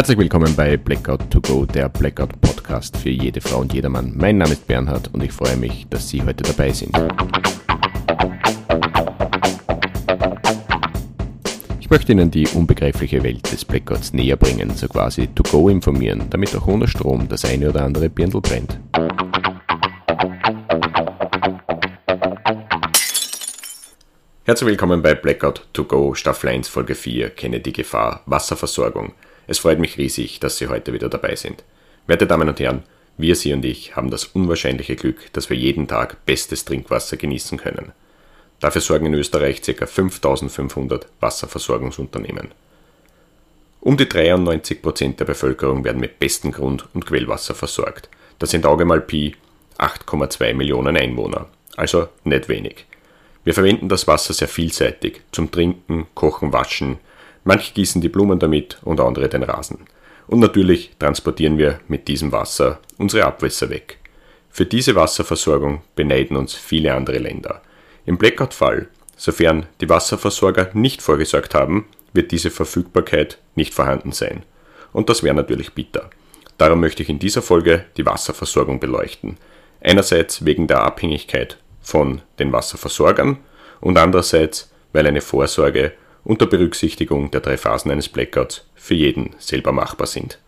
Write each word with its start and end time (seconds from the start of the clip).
Herzlich 0.00 0.16
willkommen 0.16 0.56
bei 0.56 0.78
Blackout 0.78 1.30
to 1.30 1.42
Go, 1.42 1.66
der 1.66 1.90
Blackout 1.90 2.40
Podcast 2.40 2.96
für 2.96 3.10
jede 3.10 3.42
Frau 3.42 3.58
und 3.58 3.74
jedermann. 3.74 4.14
Mein 4.16 4.38
Name 4.38 4.54
ist 4.54 4.66
Bernhard 4.66 5.12
und 5.12 5.22
ich 5.22 5.30
freue 5.30 5.58
mich, 5.58 5.86
dass 5.90 6.08
Sie 6.08 6.22
heute 6.22 6.42
dabei 6.42 6.72
sind. 6.72 6.96
Ich 11.80 11.90
möchte 11.90 12.12
Ihnen 12.12 12.30
die 12.30 12.48
unbegreifliche 12.48 13.22
Welt 13.22 13.52
des 13.52 13.62
Blackouts 13.66 14.14
näher 14.14 14.38
bringen, 14.38 14.70
so 14.70 14.88
quasi 14.88 15.26
to 15.26 15.42
go 15.42 15.68
informieren, 15.68 16.30
damit 16.30 16.56
auch 16.56 16.66
ohne 16.66 16.88
Strom 16.88 17.28
das 17.28 17.44
eine 17.44 17.68
oder 17.68 17.84
andere 17.84 18.08
Birndl 18.08 18.40
brennt. 18.40 18.80
Herzlich 24.44 24.66
willkommen 24.66 25.02
bei 25.02 25.14
Blackout 25.14 25.66
to 25.74 25.84
Go 25.84 26.14
Staffel 26.14 26.48
1 26.48 26.68
Folge 26.68 26.94
4 26.94 27.28
Kenne 27.28 27.60
die 27.60 27.74
Gefahr 27.74 28.22
Wasserversorgung. 28.24 29.12
Es 29.50 29.58
freut 29.58 29.80
mich 29.80 29.98
riesig, 29.98 30.38
dass 30.38 30.58
Sie 30.58 30.68
heute 30.68 30.92
wieder 30.92 31.08
dabei 31.08 31.34
sind. 31.34 31.64
Werte 32.06 32.28
Damen 32.28 32.48
und 32.48 32.60
Herren, 32.60 32.84
wir, 33.16 33.34
Sie 33.34 33.52
und 33.52 33.64
ich 33.64 33.96
haben 33.96 34.08
das 34.08 34.26
unwahrscheinliche 34.26 34.94
Glück, 34.94 35.32
dass 35.32 35.50
wir 35.50 35.56
jeden 35.56 35.88
Tag 35.88 36.24
bestes 36.24 36.64
Trinkwasser 36.64 37.16
genießen 37.16 37.58
können. 37.58 37.90
Dafür 38.60 38.80
sorgen 38.80 39.06
in 39.06 39.14
Österreich 39.14 39.60
ca. 39.60 39.86
5500 39.86 41.08
Wasserversorgungsunternehmen. 41.18 42.52
Um 43.80 43.96
die 43.96 44.04
93% 44.04 45.16
der 45.16 45.24
Bevölkerung 45.24 45.82
werden 45.82 46.00
mit 46.00 46.20
bestem 46.20 46.52
Grund- 46.52 46.86
und 46.94 47.04
Quellwasser 47.04 47.56
versorgt. 47.56 48.08
Das 48.38 48.50
sind 48.50 48.64
Auge 48.64 48.84
mal 48.84 49.00
Pi 49.00 49.34
8,2 49.78 50.54
Millionen 50.54 50.96
Einwohner, 50.96 51.48
also 51.76 52.06
nicht 52.22 52.48
wenig. 52.48 52.86
Wir 53.42 53.54
verwenden 53.54 53.88
das 53.88 54.06
Wasser 54.06 54.32
sehr 54.32 54.46
vielseitig, 54.46 55.22
zum 55.32 55.50
Trinken, 55.50 56.06
Kochen, 56.14 56.52
Waschen. 56.52 56.98
Manche 57.44 57.72
gießen 57.72 58.00
die 58.00 58.08
Blumen 58.08 58.38
damit 58.38 58.78
und 58.82 59.00
andere 59.00 59.28
den 59.28 59.42
Rasen. 59.42 59.86
Und 60.26 60.40
natürlich 60.40 60.92
transportieren 60.98 61.58
wir 61.58 61.80
mit 61.88 62.06
diesem 62.08 62.32
Wasser 62.32 62.78
unsere 62.98 63.24
Abwässer 63.24 63.70
weg. 63.70 63.98
Für 64.50 64.66
diese 64.66 64.94
Wasserversorgung 64.94 65.82
beneiden 65.96 66.36
uns 66.36 66.54
viele 66.54 66.94
andere 66.94 67.18
Länder. 67.18 67.62
Im 68.06 68.18
Blackout-Fall, 68.18 68.88
sofern 69.16 69.66
die 69.80 69.88
Wasserversorger 69.88 70.70
nicht 70.74 71.02
vorgesorgt 71.02 71.54
haben, 71.54 71.86
wird 72.12 72.32
diese 72.32 72.50
Verfügbarkeit 72.50 73.38
nicht 73.54 73.74
vorhanden 73.74 74.12
sein. 74.12 74.42
Und 74.92 75.08
das 75.08 75.22
wäre 75.22 75.34
natürlich 75.34 75.72
bitter. 75.72 76.10
Darum 76.58 76.80
möchte 76.80 77.02
ich 77.02 77.08
in 77.08 77.18
dieser 77.18 77.42
Folge 77.42 77.86
die 77.96 78.04
Wasserversorgung 78.04 78.80
beleuchten. 78.80 79.38
Einerseits 79.80 80.44
wegen 80.44 80.66
der 80.66 80.82
Abhängigkeit 80.82 81.56
von 81.80 82.20
den 82.38 82.52
Wasserversorgern 82.52 83.38
und 83.80 83.96
andererseits, 83.96 84.70
weil 84.92 85.06
eine 85.06 85.22
Vorsorge 85.22 85.92
unter 86.24 86.46
Berücksichtigung 86.46 87.30
der 87.30 87.40
drei 87.40 87.56
Phasen 87.56 87.90
eines 87.90 88.08
Blackouts 88.08 88.64
für 88.74 88.94
jeden 88.94 89.34
selber 89.38 89.72
machbar 89.72 90.06
sind. 90.06 90.38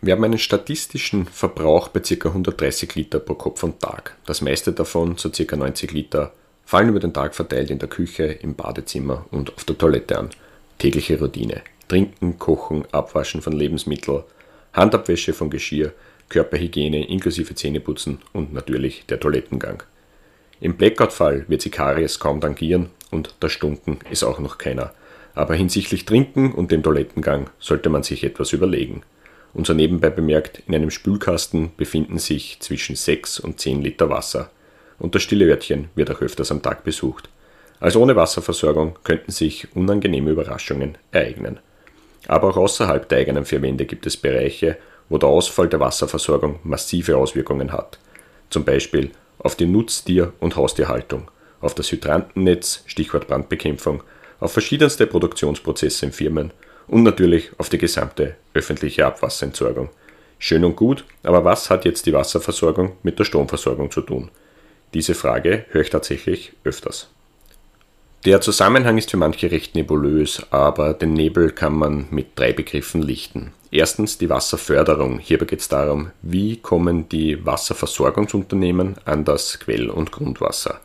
Wir 0.00 0.12
haben 0.12 0.24
einen 0.24 0.38
statistischen 0.38 1.26
Verbrauch 1.26 1.88
bei 1.88 2.00
ca. 2.00 2.28
130 2.28 2.94
Liter 2.94 3.20
pro 3.20 3.34
Kopf 3.34 3.62
und 3.62 3.80
Tag. 3.80 4.16
Das 4.26 4.42
meiste 4.42 4.72
davon, 4.72 5.16
so 5.16 5.30
ca. 5.30 5.56
90 5.56 5.92
Liter, 5.92 6.32
fallen 6.66 6.90
über 6.90 7.00
den 7.00 7.14
Tag 7.14 7.34
verteilt 7.34 7.70
in 7.70 7.78
der 7.78 7.88
Küche, 7.88 8.24
im 8.24 8.54
Badezimmer 8.54 9.26
und 9.30 9.54
auf 9.56 9.64
der 9.64 9.78
Toilette 9.78 10.18
an. 10.18 10.30
Tägliche 10.78 11.18
Routine. 11.18 11.62
Trinken, 11.88 12.38
Kochen, 12.38 12.84
Abwaschen 12.92 13.42
von 13.42 13.52
Lebensmitteln, 13.52 14.24
Handabwäsche 14.72 15.32
von 15.32 15.50
Geschirr, 15.50 15.92
Körperhygiene 16.28 17.08
inklusive 17.08 17.54
Zähneputzen 17.54 18.18
und 18.32 18.52
natürlich 18.52 19.04
der 19.06 19.20
Toilettengang. 19.20 19.82
Im 20.60 20.76
Blackout-Fall 20.76 21.44
wird 21.48 21.62
sie 21.62 21.70
Karies 21.70 22.18
kaum 22.18 22.40
tangieren 22.40 22.90
und 23.10 23.34
der 23.42 23.48
Stunden 23.48 23.98
ist 24.10 24.24
auch 24.24 24.38
noch 24.38 24.58
keiner. 24.58 24.92
Aber 25.34 25.54
hinsichtlich 25.54 26.04
Trinken 26.04 26.52
und 26.52 26.70
dem 26.70 26.82
Toilettengang 26.82 27.50
sollte 27.58 27.88
man 27.88 28.02
sich 28.02 28.24
etwas 28.24 28.52
überlegen. 28.52 29.02
Und 29.52 29.66
so 29.66 29.72
nebenbei 29.72 30.10
bemerkt, 30.10 30.62
in 30.66 30.74
einem 30.74 30.90
Spülkasten 30.90 31.72
befinden 31.76 32.18
sich 32.18 32.58
zwischen 32.60 32.96
6 32.96 33.40
und 33.40 33.60
10 33.60 33.82
Liter 33.82 34.10
Wasser. 34.10 34.50
Und 34.98 35.14
das 35.14 35.22
stille 35.22 35.46
Örtchen 35.46 35.88
wird 35.94 36.10
auch 36.10 36.20
öfters 36.20 36.50
am 36.50 36.62
Tag 36.62 36.84
besucht. 36.84 37.28
Also 37.80 38.00
ohne 38.00 38.16
Wasserversorgung 38.16 38.98
könnten 39.04 39.32
sich 39.32 39.74
unangenehme 39.74 40.30
Überraschungen 40.30 40.96
ereignen. 41.10 41.58
Aber 42.26 42.48
auch 42.48 42.56
außerhalb 42.56 43.08
der 43.08 43.18
eigenen 43.18 43.44
vier 43.44 43.60
Wände 43.62 43.84
gibt 43.84 44.06
es 44.06 44.16
Bereiche, 44.16 44.76
wo 45.08 45.18
der 45.18 45.28
Ausfall 45.28 45.68
der 45.68 45.80
Wasserversorgung 45.80 46.60
massive 46.62 47.16
Auswirkungen 47.16 47.72
hat. 47.72 47.98
Zum 48.50 48.64
Beispiel 48.64 49.10
auf 49.44 49.54
die 49.54 49.66
Nutztier- 49.66 50.32
und 50.40 50.56
Haustierhaltung, 50.56 51.30
auf 51.60 51.76
das 51.76 51.92
Hydrantennetz, 51.92 52.82
Stichwort 52.86 53.28
Brandbekämpfung, 53.28 54.02
auf 54.40 54.52
verschiedenste 54.52 55.06
Produktionsprozesse 55.06 56.06
in 56.06 56.12
Firmen 56.12 56.52
und 56.88 57.04
natürlich 57.04 57.52
auf 57.58 57.68
die 57.68 57.78
gesamte 57.78 58.34
öffentliche 58.54 59.06
Abwasserentsorgung. 59.06 59.90
Schön 60.38 60.64
und 60.64 60.76
gut, 60.76 61.04
aber 61.22 61.44
was 61.44 61.70
hat 61.70 61.84
jetzt 61.84 62.06
die 62.06 62.12
Wasserversorgung 62.12 62.96
mit 63.02 63.18
der 63.18 63.24
Stromversorgung 63.24 63.90
zu 63.90 64.00
tun? 64.00 64.30
Diese 64.92 65.14
Frage 65.14 65.66
höre 65.70 65.82
ich 65.82 65.90
tatsächlich 65.90 66.54
öfters. 66.64 67.13
Der 68.24 68.40
Zusammenhang 68.40 68.96
ist 68.96 69.10
für 69.10 69.18
manche 69.18 69.50
recht 69.50 69.74
nebulös, 69.74 70.40
aber 70.48 70.94
den 70.94 71.12
Nebel 71.12 71.50
kann 71.50 71.74
man 71.74 72.06
mit 72.10 72.28
drei 72.36 72.54
Begriffen 72.54 73.02
lichten. 73.02 73.52
Erstens 73.70 74.16
die 74.16 74.30
Wasserförderung. 74.30 75.18
Hierbei 75.18 75.44
geht 75.44 75.60
es 75.60 75.68
darum, 75.68 76.10
wie 76.22 76.56
kommen 76.56 77.06
die 77.10 77.44
Wasserversorgungsunternehmen 77.44 78.94
an 79.04 79.26
das 79.26 79.60
Quell- 79.60 79.90
und 79.90 80.10
Grundwasser. 80.10 80.80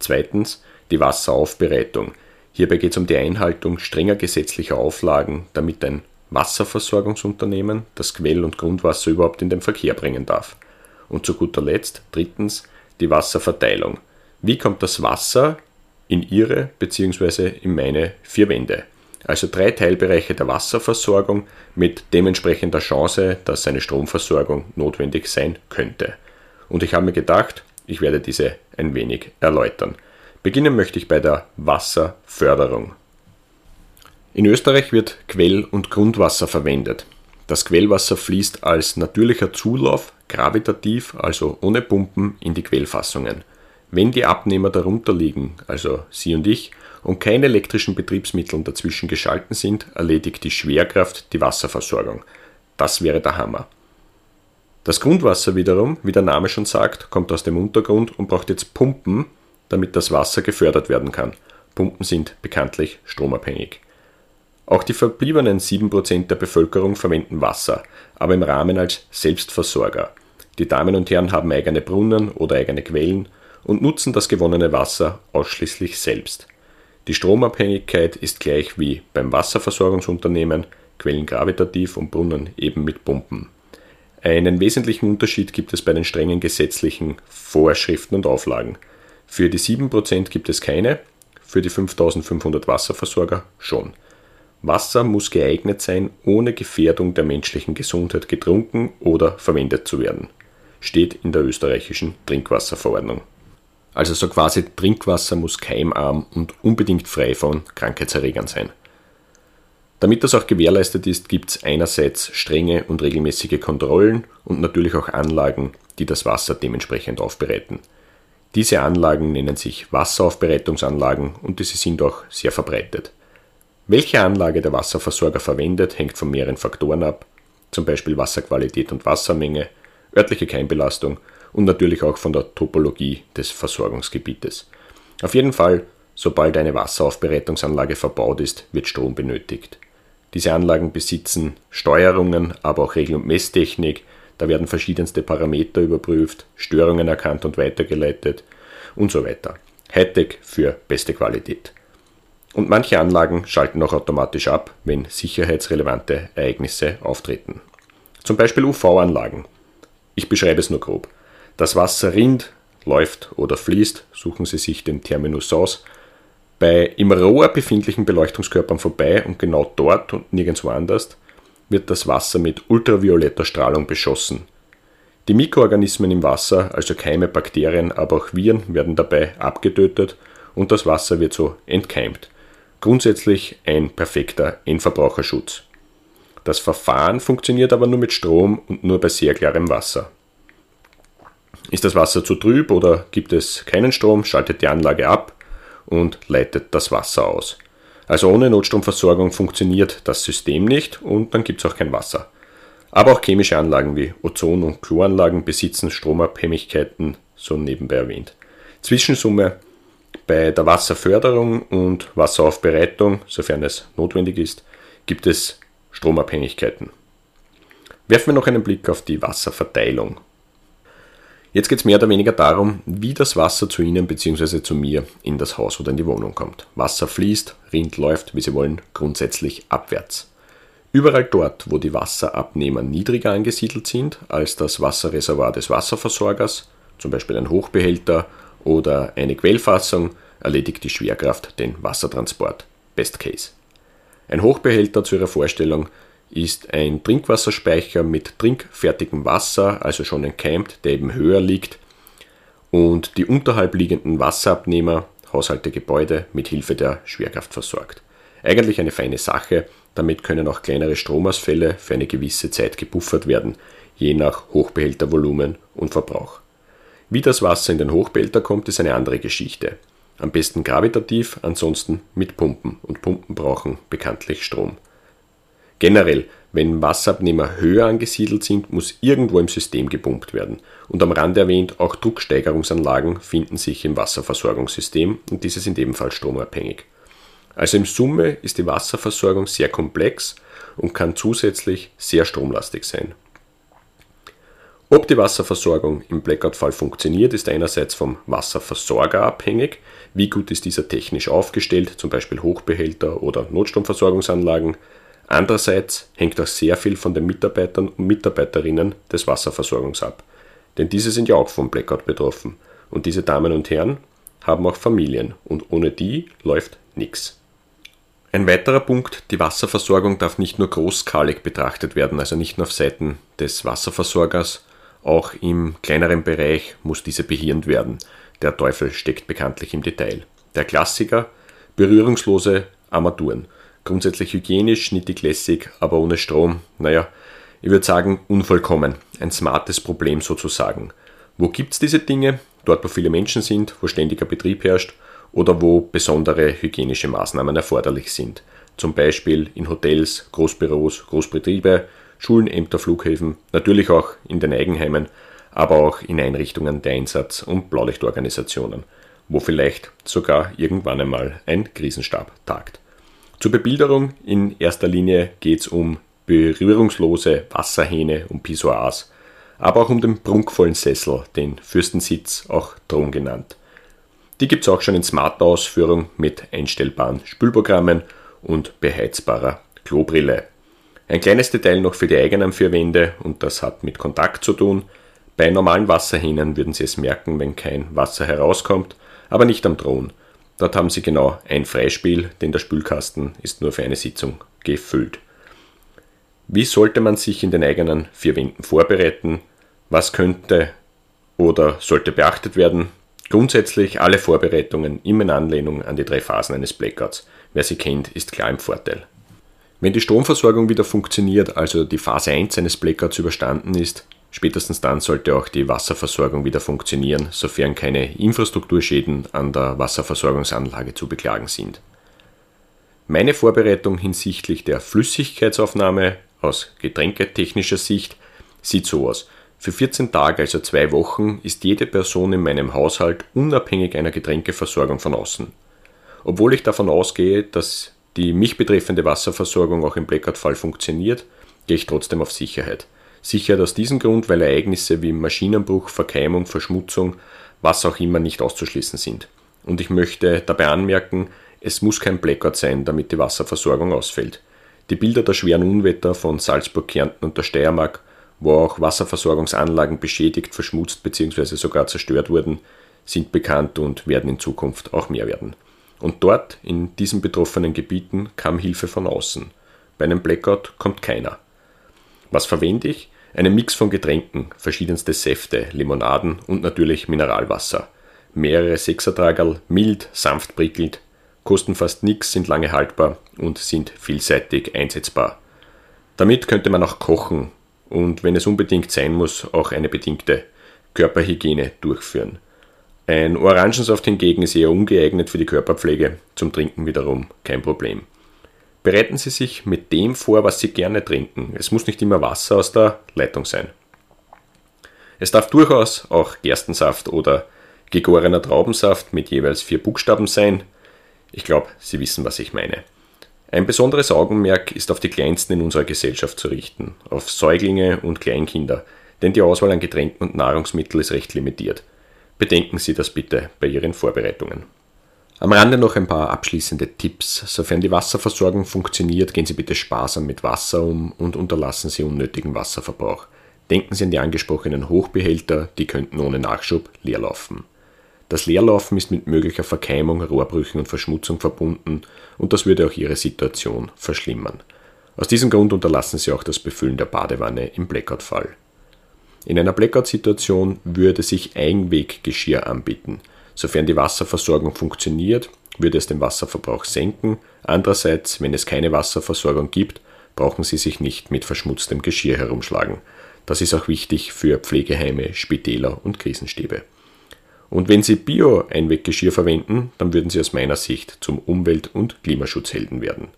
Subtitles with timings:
[0.00, 2.14] Zweitens die Wasseraufbereitung.
[2.52, 8.58] Hierbei geht es um die Einhaltung strenger gesetzlicher Auflagen, damit ein Wasserversorgungsunternehmen das Quell- und
[8.58, 10.56] Grundwasser überhaupt in den Verkehr bringen darf.
[11.08, 12.64] Und zu guter Letzt, drittens,
[12.98, 14.00] die Wasserverteilung.
[14.40, 15.58] Wie kommt das Wasser
[16.08, 17.52] in Ihre bzw.
[17.62, 18.84] in meine vier Wände?
[19.24, 26.14] Also drei Teilbereiche der Wasserversorgung mit dementsprechender Chance, dass eine Stromversorgung notwendig sein könnte.
[26.68, 29.94] Und ich habe mir gedacht, ich werde diese ein wenig erläutern.
[30.42, 32.92] Beginnen möchte ich bei der Wasserförderung.
[34.34, 37.06] In Österreich wird Quell- und Grundwasser verwendet.
[37.46, 43.44] Das Quellwasser fließt als natürlicher Zulauf gravitativ, also ohne Pumpen, in die Quellfassungen.
[43.94, 46.70] Wenn die Abnehmer darunter liegen, also Sie und ich,
[47.02, 52.24] und keine elektrischen Betriebsmittel dazwischen geschalten sind, erledigt die Schwerkraft die Wasserversorgung.
[52.78, 53.68] Das wäre der Hammer.
[54.82, 58.72] Das Grundwasser wiederum, wie der Name schon sagt, kommt aus dem Untergrund und braucht jetzt
[58.72, 59.26] Pumpen,
[59.68, 61.34] damit das Wasser gefördert werden kann.
[61.74, 63.80] Pumpen sind bekanntlich stromabhängig.
[64.64, 67.82] Auch die verbliebenen 7% der Bevölkerung verwenden Wasser,
[68.14, 70.12] aber im Rahmen als Selbstversorger.
[70.58, 73.28] Die Damen und Herren haben eigene Brunnen oder eigene Quellen
[73.64, 76.46] und nutzen das gewonnene Wasser ausschließlich selbst.
[77.08, 80.66] Die Stromabhängigkeit ist gleich wie beim Wasserversorgungsunternehmen,
[80.98, 83.48] Quellen gravitativ und Brunnen eben mit Pumpen.
[84.22, 88.78] Einen wesentlichen Unterschied gibt es bei den strengen gesetzlichen Vorschriften und Auflagen.
[89.26, 91.00] Für die 7% gibt es keine,
[91.42, 93.94] für die 5500 Wasserversorger schon.
[94.62, 100.28] Wasser muss geeignet sein, ohne Gefährdung der menschlichen Gesundheit getrunken oder verwendet zu werden.
[100.78, 103.22] Steht in der österreichischen Trinkwasserverordnung.
[103.94, 108.70] Also so quasi Trinkwasser muss keimarm und unbedingt frei von Krankheitserregern sein.
[110.00, 115.08] Damit das auch gewährleistet ist, gibt es einerseits strenge und regelmäßige Kontrollen und natürlich auch
[115.08, 117.78] Anlagen, die das Wasser dementsprechend aufbereiten.
[118.54, 123.12] Diese Anlagen nennen sich Wasseraufbereitungsanlagen und diese sind auch sehr verbreitet.
[123.86, 127.24] Welche Anlage der Wasserversorger verwendet, hängt von mehreren Faktoren ab,
[127.70, 129.68] zum Beispiel Wasserqualität und Wassermenge,
[130.16, 131.18] örtliche Keimbelastung
[131.52, 134.68] und natürlich auch von der Topologie des Versorgungsgebietes.
[135.22, 135.84] Auf jeden Fall,
[136.14, 139.78] sobald eine Wasseraufbereitungsanlage verbaut ist, wird Strom benötigt.
[140.34, 144.04] Diese Anlagen besitzen Steuerungen, aber auch Regel- und Messtechnik,
[144.38, 148.42] da werden verschiedenste Parameter überprüft, Störungen erkannt und weitergeleitet
[148.96, 149.54] und so weiter.
[149.94, 151.72] Hightech für beste Qualität.
[152.54, 157.60] Und manche Anlagen schalten auch automatisch ab, wenn sicherheitsrelevante Ereignisse auftreten.
[158.24, 159.44] Zum Beispiel UV-Anlagen.
[160.14, 161.08] Ich beschreibe es nur grob.
[161.56, 162.52] Das Wasser rinnt,
[162.84, 165.84] läuft oder fließt, suchen Sie sich den Terminus aus,
[166.58, 171.16] bei im Rohr befindlichen Beleuchtungskörpern vorbei und genau dort und nirgendwo anders
[171.68, 174.42] wird das Wasser mit ultravioletter Strahlung beschossen.
[175.28, 180.16] Die Mikroorganismen im Wasser, also Keime, Bakterien, aber auch Viren, werden dabei abgetötet
[180.54, 182.28] und das Wasser wird so entkeimt.
[182.80, 185.62] Grundsätzlich ein perfekter Endverbraucherschutz.
[186.44, 190.10] Das Verfahren funktioniert aber nur mit Strom und nur bei sehr klarem Wasser.
[191.72, 195.32] Ist das Wasser zu trüb oder gibt es keinen Strom, schaltet die Anlage ab
[195.86, 197.56] und leitet das Wasser aus.
[198.06, 202.28] Also ohne Notstromversorgung funktioniert das System nicht und dann gibt es auch kein Wasser.
[202.90, 208.34] Aber auch chemische Anlagen wie Ozon- und Chloranlagen besitzen Stromabhängigkeiten, so nebenbei erwähnt.
[208.82, 209.56] Zwischensumme
[210.26, 214.62] bei der Wasserförderung und Wasseraufbereitung, sofern es notwendig ist,
[215.06, 215.58] gibt es
[215.90, 216.90] Stromabhängigkeiten.
[218.08, 220.20] Werfen wir noch einen Blick auf die Wasserverteilung.
[221.54, 224.62] Jetzt geht es mehr oder weniger darum, wie das Wasser zu Ihnen bzw.
[224.62, 226.66] zu mir in das Haus oder in die Wohnung kommt.
[226.76, 230.30] Wasser fließt, rinnt, läuft, wie Sie wollen, grundsätzlich abwärts.
[230.92, 237.36] Überall dort, wo die Wasserabnehmer niedriger angesiedelt sind als das Wasserreservoir des Wasserversorgers, zum Beispiel
[237.36, 238.26] ein Hochbehälter
[238.64, 240.10] oder eine Quellfassung
[240.40, 242.64] erledigt die Schwerkraft den Wassertransport.
[242.96, 243.50] Best Case.
[244.28, 245.88] Ein Hochbehälter zu Ihrer Vorstellung
[246.32, 251.78] ist ein Trinkwasserspeicher mit trinkfertigem Wasser, also schon entkeimt, der eben höher liegt
[252.70, 258.02] und die unterhalb liegenden Wasserabnehmer, Haushalte, Gebäude mit Hilfe der Schwerkraft versorgt.
[258.42, 263.56] Eigentlich eine feine Sache, damit können auch kleinere Stromausfälle für eine gewisse Zeit gebuffert werden,
[263.96, 266.40] je nach Hochbehältervolumen und Verbrauch.
[267.10, 269.76] Wie das Wasser in den Hochbehälter kommt, ist eine andere Geschichte.
[270.18, 272.78] Am besten gravitativ, ansonsten mit Pumpen.
[272.82, 274.78] Und Pumpen brauchen bekanntlich Strom.
[275.82, 280.60] Generell, wenn Wasserabnehmer höher angesiedelt sind, muss irgendwo im System gepumpt werden.
[280.86, 286.84] Und am Rande erwähnt, auch Drucksteigerungsanlagen finden sich im Wasserversorgungssystem und diese sind ebenfalls stromabhängig.
[287.56, 290.36] Also im Summe ist die Wasserversorgung sehr komplex
[290.76, 293.16] und kann zusätzlich sehr stromlastig sein.
[294.88, 299.80] Ob die Wasserversorgung im Blackout-Fall funktioniert, ist einerseits vom Wasserversorger abhängig.
[300.14, 304.76] Wie gut ist dieser technisch aufgestellt, zum Beispiel Hochbehälter oder Notstromversorgungsanlagen.
[305.32, 310.22] Andererseits hängt auch sehr viel von den Mitarbeitern und Mitarbeiterinnen des Wasserversorgungs ab.
[310.76, 312.56] Denn diese sind ja auch vom Blackout betroffen.
[312.90, 313.96] Und diese Damen und Herren
[314.44, 317.40] haben auch Familien und ohne die läuft nichts.
[318.30, 322.72] Ein weiterer Punkt, die Wasserversorgung darf nicht nur großskalig betrachtet werden, also nicht nur auf
[322.72, 324.66] Seiten des Wasserversorgers,
[325.02, 327.96] auch im kleineren Bereich muss diese behirnt werden.
[328.42, 330.26] Der Teufel steckt bekanntlich im Detail.
[330.54, 331.30] Der Klassiker,
[331.76, 333.46] berührungslose Armaturen.
[333.84, 336.60] Grundsätzlich hygienisch, schnittig lässig, aber ohne Strom.
[336.78, 337.08] Naja,
[337.62, 338.94] ich würde sagen, unvollkommen.
[339.20, 340.92] Ein smartes Problem sozusagen.
[341.36, 342.38] Wo gibt es diese Dinge?
[342.64, 344.94] Dort, wo viele Menschen sind, wo ständiger Betrieb herrscht
[345.32, 348.42] oder wo besondere hygienische Maßnahmen erforderlich sind.
[348.76, 355.08] Zum Beispiel in Hotels, Großbüros, Großbetriebe, Schulen, Ämter, Flughäfen, natürlich auch in den Eigenheimen,
[355.50, 358.84] aber auch in Einrichtungen der Einsatz- und Blaulichtorganisationen,
[359.28, 362.78] wo vielleicht sogar irgendwann einmal ein Krisenstab tagt.
[363.42, 369.10] Zur Bebilderung in erster Linie geht es um berührungslose Wasserhähne und Pissoirs,
[369.58, 373.56] aber auch um den prunkvollen Sessel, den Fürstensitz, auch Thron genannt.
[374.40, 378.04] Die gibt es auch schon in smarter Ausführung mit einstellbaren Spülprogrammen
[378.42, 380.44] und beheizbarer Klobrille.
[381.08, 384.52] Ein kleines Detail noch für die eigenen vier Wände und das hat mit Kontakt zu
[384.52, 384.84] tun.
[385.36, 388.94] Bei normalen Wasserhähnen würden Sie es merken, wenn kein Wasser herauskommt,
[389.30, 390.12] aber nicht am Thron.
[390.58, 395.18] Dort haben Sie genau ein Freispiel, denn der Spülkasten ist nur für eine Sitzung gefüllt.
[396.48, 399.40] Wie sollte man sich in den eigenen vier Wänden vorbereiten?
[399.90, 400.70] Was könnte
[401.36, 402.88] oder sollte beachtet werden?
[403.30, 407.26] Grundsätzlich alle Vorbereitungen immer in Anlehnung an die drei Phasen eines Blackouts.
[407.54, 409.06] Wer sie kennt, ist klar im Vorteil.
[409.80, 415.00] Wenn die Stromversorgung wieder funktioniert, also die Phase 1 eines Blackouts überstanden ist, spätestens dann
[415.00, 421.80] sollte auch die Wasserversorgung wieder funktionieren, sofern keine Infrastrukturschäden an der Wasserversorgungsanlage zu beklagen sind.
[423.06, 428.16] Meine Vorbereitung hinsichtlich der Flüssigkeitsaufnahme aus getränketechnischer Sicht
[428.62, 429.28] sieht so aus.
[429.58, 434.98] Für 14 Tage, also zwei Wochen, ist jede Person in meinem Haushalt unabhängig einer Getränkeversorgung
[434.98, 435.52] von außen.
[436.24, 441.24] Obwohl ich davon ausgehe, dass die mich betreffende Wasserversorgung auch im Blackout-Fall funktioniert,
[441.66, 442.86] gehe ich trotzdem auf Sicherheit.
[443.22, 447.16] Sicher aus diesem Grund, weil Ereignisse wie Maschinenbruch, Verkeimung, Verschmutzung,
[447.62, 449.28] was auch immer nicht auszuschließen sind.
[449.64, 451.28] Und ich möchte dabei anmerken,
[451.60, 454.42] es muss kein Blackout sein, damit die Wasserversorgung ausfällt.
[454.90, 458.00] Die Bilder der schweren Unwetter von Salzburg, Kärnten und der Steiermark,
[458.40, 461.44] wo auch Wasserversorgungsanlagen beschädigt, verschmutzt bzw.
[461.54, 462.58] sogar zerstört wurden,
[463.04, 465.54] sind bekannt und werden in Zukunft auch mehr werden.
[466.00, 469.52] Und dort, in diesen betroffenen Gebieten, kam Hilfe von außen.
[469.98, 471.38] Bei einem Blackout kommt keiner.
[472.32, 473.11] Was verwende ich?
[473.34, 477.88] Einen Mix von Getränken, verschiedenste Säfte, Limonaden und natürlich Mineralwasser.
[478.34, 481.00] Mehrere Sechsertragerl, mild, sanft prickelnd,
[481.44, 485.38] kosten fast nichts, sind lange haltbar und sind vielseitig einsetzbar.
[486.16, 487.50] Damit könnte man auch kochen
[487.88, 490.44] und wenn es unbedingt sein muss, auch eine bedingte
[490.94, 492.38] Körperhygiene durchführen.
[493.06, 498.02] Ein Orangensaft hingegen ist eher ungeeignet für die Körperpflege, zum Trinken wiederum kein Problem.
[498.82, 501.54] Bereiten Sie sich mit dem vor, was Sie gerne trinken.
[501.56, 503.68] Es muss nicht immer Wasser aus der Leitung sein.
[505.20, 507.46] Es darf durchaus auch Gerstensaft oder
[507.90, 510.64] gegorener Traubensaft mit jeweils vier Buchstaben sein,
[511.30, 512.84] ich glaube, Sie wissen, was ich meine.
[513.50, 518.20] Ein besonderes Augenmerk ist auf die Kleinsten in unserer Gesellschaft zu richten, auf Säuglinge und
[518.20, 518.84] Kleinkinder,
[519.20, 521.82] denn die Auswahl an Getränken und Nahrungsmitteln ist recht limitiert.
[522.38, 524.64] Bedenken Sie das bitte bei Ihren Vorbereitungen.
[525.42, 527.42] Am Rande noch ein paar abschließende Tipps.
[527.52, 532.54] Sofern die Wasserversorgung funktioniert, gehen Sie bitte sparsam mit Wasser um und unterlassen Sie unnötigen
[532.54, 533.26] Wasserverbrauch.
[533.68, 537.64] Denken Sie an die angesprochenen Hochbehälter, die könnten ohne Nachschub leerlaufen.
[538.28, 542.02] Das Leerlaufen ist mit möglicher Verkeimung, Rohrbrüchen und Verschmutzung verbunden
[542.38, 544.60] und das würde auch Ihre Situation verschlimmern.
[545.16, 548.50] Aus diesem Grund unterlassen Sie auch das Befüllen der Badewanne im Blackout-Fall.
[549.44, 553.18] In einer Blackout-Situation würde sich Einweggeschirr anbieten.
[553.54, 557.38] Sofern die Wasserversorgung funktioniert, würde es den Wasserverbrauch senken.
[557.62, 560.00] Andererseits, wenn es keine Wasserversorgung gibt,
[560.36, 562.98] brauchen Sie sich nicht mit verschmutztem Geschirr herumschlagen.
[563.46, 566.82] Das ist auch wichtig für Pflegeheime, Spitäler und Krisenstäbe.
[567.70, 573.00] Und wenn Sie Bio-Einweggeschirr verwenden, dann würden Sie aus meiner Sicht zum Umwelt- und Klimaschutzhelden
[573.00, 573.28] werden.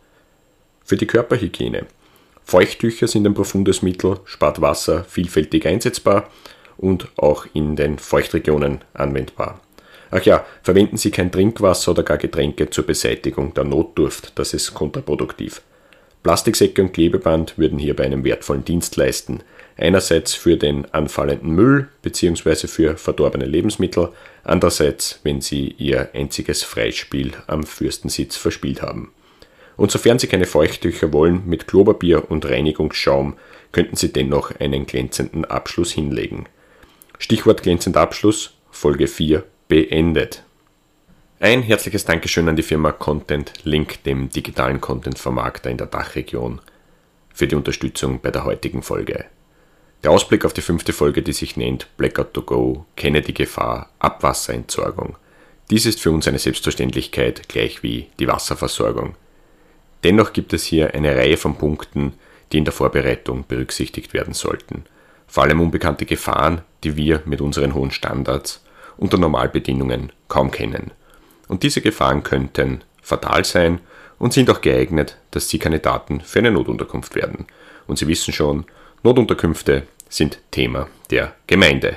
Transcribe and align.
Für 0.85 0.97
die 0.97 1.07
Körperhygiene. 1.07 1.87
Feuchttücher 2.45 3.09
sind 3.09 3.27
ein 3.27 3.35
profundes 3.35 3.81
Mittel, 3.81 4.19
spart 4.25 4.61
Wasser, 4.61 5.05
vielfältig 5.05 5.67
einsetzbar 5.67 6.29
und 6.77 7.09
auch 7.17 7.47
in 7.55 7.77
den 7.77 7.99
Feuchtregionen 7.99 8.81
anwendbar. 8.93 9.61
Ach 10.17 10.23
ja, 10.23 10.47
verwenden 10.63 10.97
Sie 10.97 11.11
kein 11.11 11.33
Trinkwasser 11.33 11.91
oder 11.91 12.05
gar 12.05 12.19
Getränke 12.19 12.71
zur 12.71 12.87
Beseitigung 12.87 13.53
der 13.53 13.65
Notdurft, 13.65 14.39
das 14.39 14.55
ist 14.55 14.73
kontraproduktiv. 14.73 15.61
Plastiksäcke 16.23 16.83
und 16.83 16.93
Klebeband 16.93 17.59
würden 17.59 17.81
hierbei 17.81 18.05
einen 18.05 18.23
wertvollen 18.23 18.65
Dienst 18.65 18.95
leisten, 18.95 19.41
Einerseits 19.77 20.35
für 20.35 20.57
den 20.57 20.87
anfallenden 20.95 21.51
Müll 21.51 21.89
bzw. 22.03 22.69
für 22.69 22.97
verdorbene 22.97 23.45
Lebensmittel, 23.45 24.11
andererseits, 24.45 25.19
wenn 25.25 25.41
sie 25.41 25.75
ihr 25.79 26.11
einziges 26.15 26.63
Freispiel 26.63 27.33
am 27.49 27.65
Fürstensitz 27.65 28.37
verspielt 28.37 28.83
haben. 28.83 29.13
Und 29.77 29.91
sofern 29.91 30.21
Sie 30.21 30.29
keine 30.29 30.47
Feuchttücher 30.47 31.13
wollen 31.13 31.43
mit 31.47 31.67
Klopapier 31.67 32.31
und 32.31 32.47
Reinigungsschaum, 32.47 33.35
könnten 33.73 33.97
Sie 33.97 34.13
dennoch 34.13 34.53
einen 34.61 34.87
glänzenden 34.87 35.45
Abschluss 35.45 35.91
hinlegen. 35.91 36.47
Stichwort 37.19 37.65
glänzender 37.65 38.01
Abschluss, 38.01 38.55
Folge 38.71 39.09
4 39.09 39.43
beendet. 39.69 40.45
Ein 41.41 41.63
herzliches 41.63 42.05
Dankeschön 42.05 42.49
an 42.49 42.57
die 42.57 42.63
Firma 42.63 42.93
Content 42.93 43.53
Link, 43.65 44.03
dem 44.05 44.29
digitalen 44.29 44.81
Content-Vermarkter 44.81 45.71
in 45.71 45.79
der 45.79 45.87
Dachregion, 45.87 46.61
für 47.33 47.47
die 47.47 47.57
Unterstützung 47.57 48.21
bei 48.21 48.31
der 48.31 48.45
heutigen 48.45 48.83
Folge. 48.83 49.25
Der 50.03 50.11
Ausblick 50.11 50.45
auf 50.45 50.53
die 50.53 50.61
fünfte 50.61 50.93
Folge, 50.93 51.23
die 51.23 51.33
sich 51.33 51.57
nennt 51.57 51.89
Blackout 51.97 52.35
to 52.35 52.43
Go, 52.43 52.85
kenne 52.95 53.23
die 53.23 53.33
Gefahr, 53.33 53.89
Abwasserentsorgung. 54.01 55.17
Dies 55.71 55.87
ist 55.87 56.01
für 56.01 56.11
uns 56.11 56.29
eine 56.29 56.39
Selbstverständlichkeit, 56.39 57.49
gleich 57.49 57.83
wie 57.83 58.09
die 58.19 58.29
Wasserversorgung. 58.29 59.15
Dennoch 60.05 60.35
gibt 60.35 60.53
es 60.53 60.65
hier 60.65 60.93
eine 60.93 61.17
Reihe 61.17 61.39
von 61.39 61.57
Punkten, 61.57 62.13
die 62.53 62.59
in 62.59 62.67
der 62.67 62.75
Vorbereitung 62.75 63.47
berücksichtigt 63.49 64.13
werden 64.13 64.35
sollten. 64.35 64.85
Vor 65.27 65.45
allem 65.45 65.63
unbekannte 65.63 66.05
Gefahren, 66.05 66.61
die 66.85 66.99
wir 66.99 67.23
mit 67.25 67.41
unseren 67.41 67.75
hohen 67.75 67.91
Standards 67.91 68.63
unter 68.97 69.19
Normalbedingungen 69.19 70.13
kaum 70.29 70.51
kennen. 70.51 70.91
Und 71.49 71.63
diese 71.63 71.81
Gefahren 71.81 72.23
könnten 72.23 72.83
fatal 73.03 73.45
sein 73.45 73.81
und 74.19 74.33
sind 74.33 74.51
auch 74.51 74.61
geeignet, 74.61 75.19
dass 75.31 75.49
sie 75.49 75.59
Kandidaten 75.59 76.21
für 76.21 76.39
eine 76.39 76.51
Notunterkunft 76.51 77.15
werden. 77.15 77.47
Und 77.87 77.99
Sie 77.99 78.09
wissen 78.09 78.33
schon, 78.33 78.65
Notunterkünfte 79.03 79.87
sind 80.09 80.39
Thema 80.51 80.89
der 81.11 81.35
Gemeinde. 81.47 81.97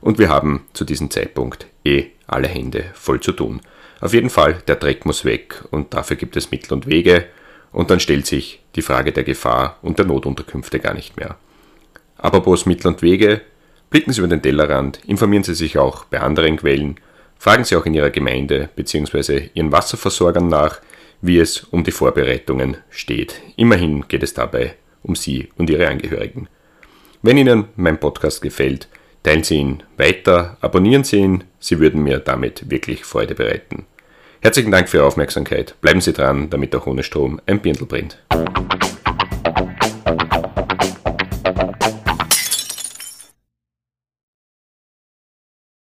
Und 0.00 0.18
wir 0.18 0.28
haben 0.28 0.66
zu 0.72 0.84
diesem 0.84 1.10
Zeitpunkt 1.10 1.66
eh 1.84 2.06
alle 2.26 2.48
Hände 2.48 2.86
voll 2.94 3.20
zu 3.20 3.32
tun. 3.32 3.60
Auf 4.00 4.14
jeden 4.14 4.30
Fall, 4.30 4.62
der 4.66 4.76
Dreck 4.76 5.06
muss 5.06 5.24
weg 5.24 5.62
und 5.70 5.94
dafür 5.94 6.16
gibt 6.16 6.36
es 6.36 6.50
Mittel 6.50 6.74
und 6.74 6.86
Wege 6.86 7.26
und 7.72 7.90
dann 7.90 8.00
stellt 8.00 8.26
sich 8.26 8.62
die 8.76 8.82
Frage 8.82 9.12
der 9.12 9.24
Gefahr 9.24 9.78
und 9.82 9.98
der 9.98 10.06
Notunterkünfte 10.06 10.78
gar 10.78 10.94
nicht 10.94 11.16
mehr. 11.16 11.36
Apropos 12.16 12.66
Mittel 12.66 12.88
und 12.88 13.02
Wege, 13.02 13.40
blicken 13.90 14.12
Sie 14.12 14.20
über 14.20 14.28
den 14.28 14.42
Tellerrand, 14.42 15.00
informieren 15.06 15.44
Sie 15.44 15.54
sich 15.54 15.78
auch 15.78 16.04
bei 16.04 16.20
anderen 16.20 16.56
Quellen, 16.56 16.96
fragen 17.38 17.64
Sie 17.64 17.76
auch 17.76 17.86
in 17.86 17.94
Ihrer 17.94 18.10
Gemeinde 18.10 18.68
bzw. 18.74 19.50
Ihren 19.54 19.72
Wasserversorgern 19.72 20.48
nach, 20.48 20.80
wie 21.20 21.38
es 21.38 21.60
um 21.64 21.84
die 21.84 21.90
Vorbereitungen 21.90 22.76
steht. 22.90 23.40
Immerhin 23.56 24.06
geht 24.08 24.22
es 24.22 24.34
dabei 24.34 24.74
um 25.02 25.14
Sie 25.14 25.48
und 25.56 25.70
Ihre 25.70 25.88
Angehörigen. 25.88 26.48
Wenn 27.22 27.36
Ihnen 27.36 27.66
mein 27.76 27.98
Podcast 27.98 28.42
gefällt, 28.42 28.88
teilen 29.22 29.42
Sie 29.42 29.56
ihn 29.56 29.82
weiter, 29.96 30.56
abonnieren 30.60 31.04
Sie 31.04 31.16
ihn, 31.16 31.44
Sie 31.58 31.80
würden 31.80 32.02
mir 32.02 32.18
damit 32.18 32.70
wirklich 32.70 33.04
Freude 33.04 33.34
bereiten. 33.34 33.86
Herzlichen 34.40 34.70
Dank 34.70 34.88
für 34.88 34.98
Ihre 34.98 35.06
Aufmerksamkeit. 35.06 35.74
Bleiben 35.80 36.00
Sie 36.00 36.12
dran, 36.12 36.48
damit 36.50 36.74
auch 36.76 36.86
ohne 36.86 37.02
Strom 37.02 37.40
ein 37.46 37.60
Birndl 37.60 37.86
brennt. 37.86 38.18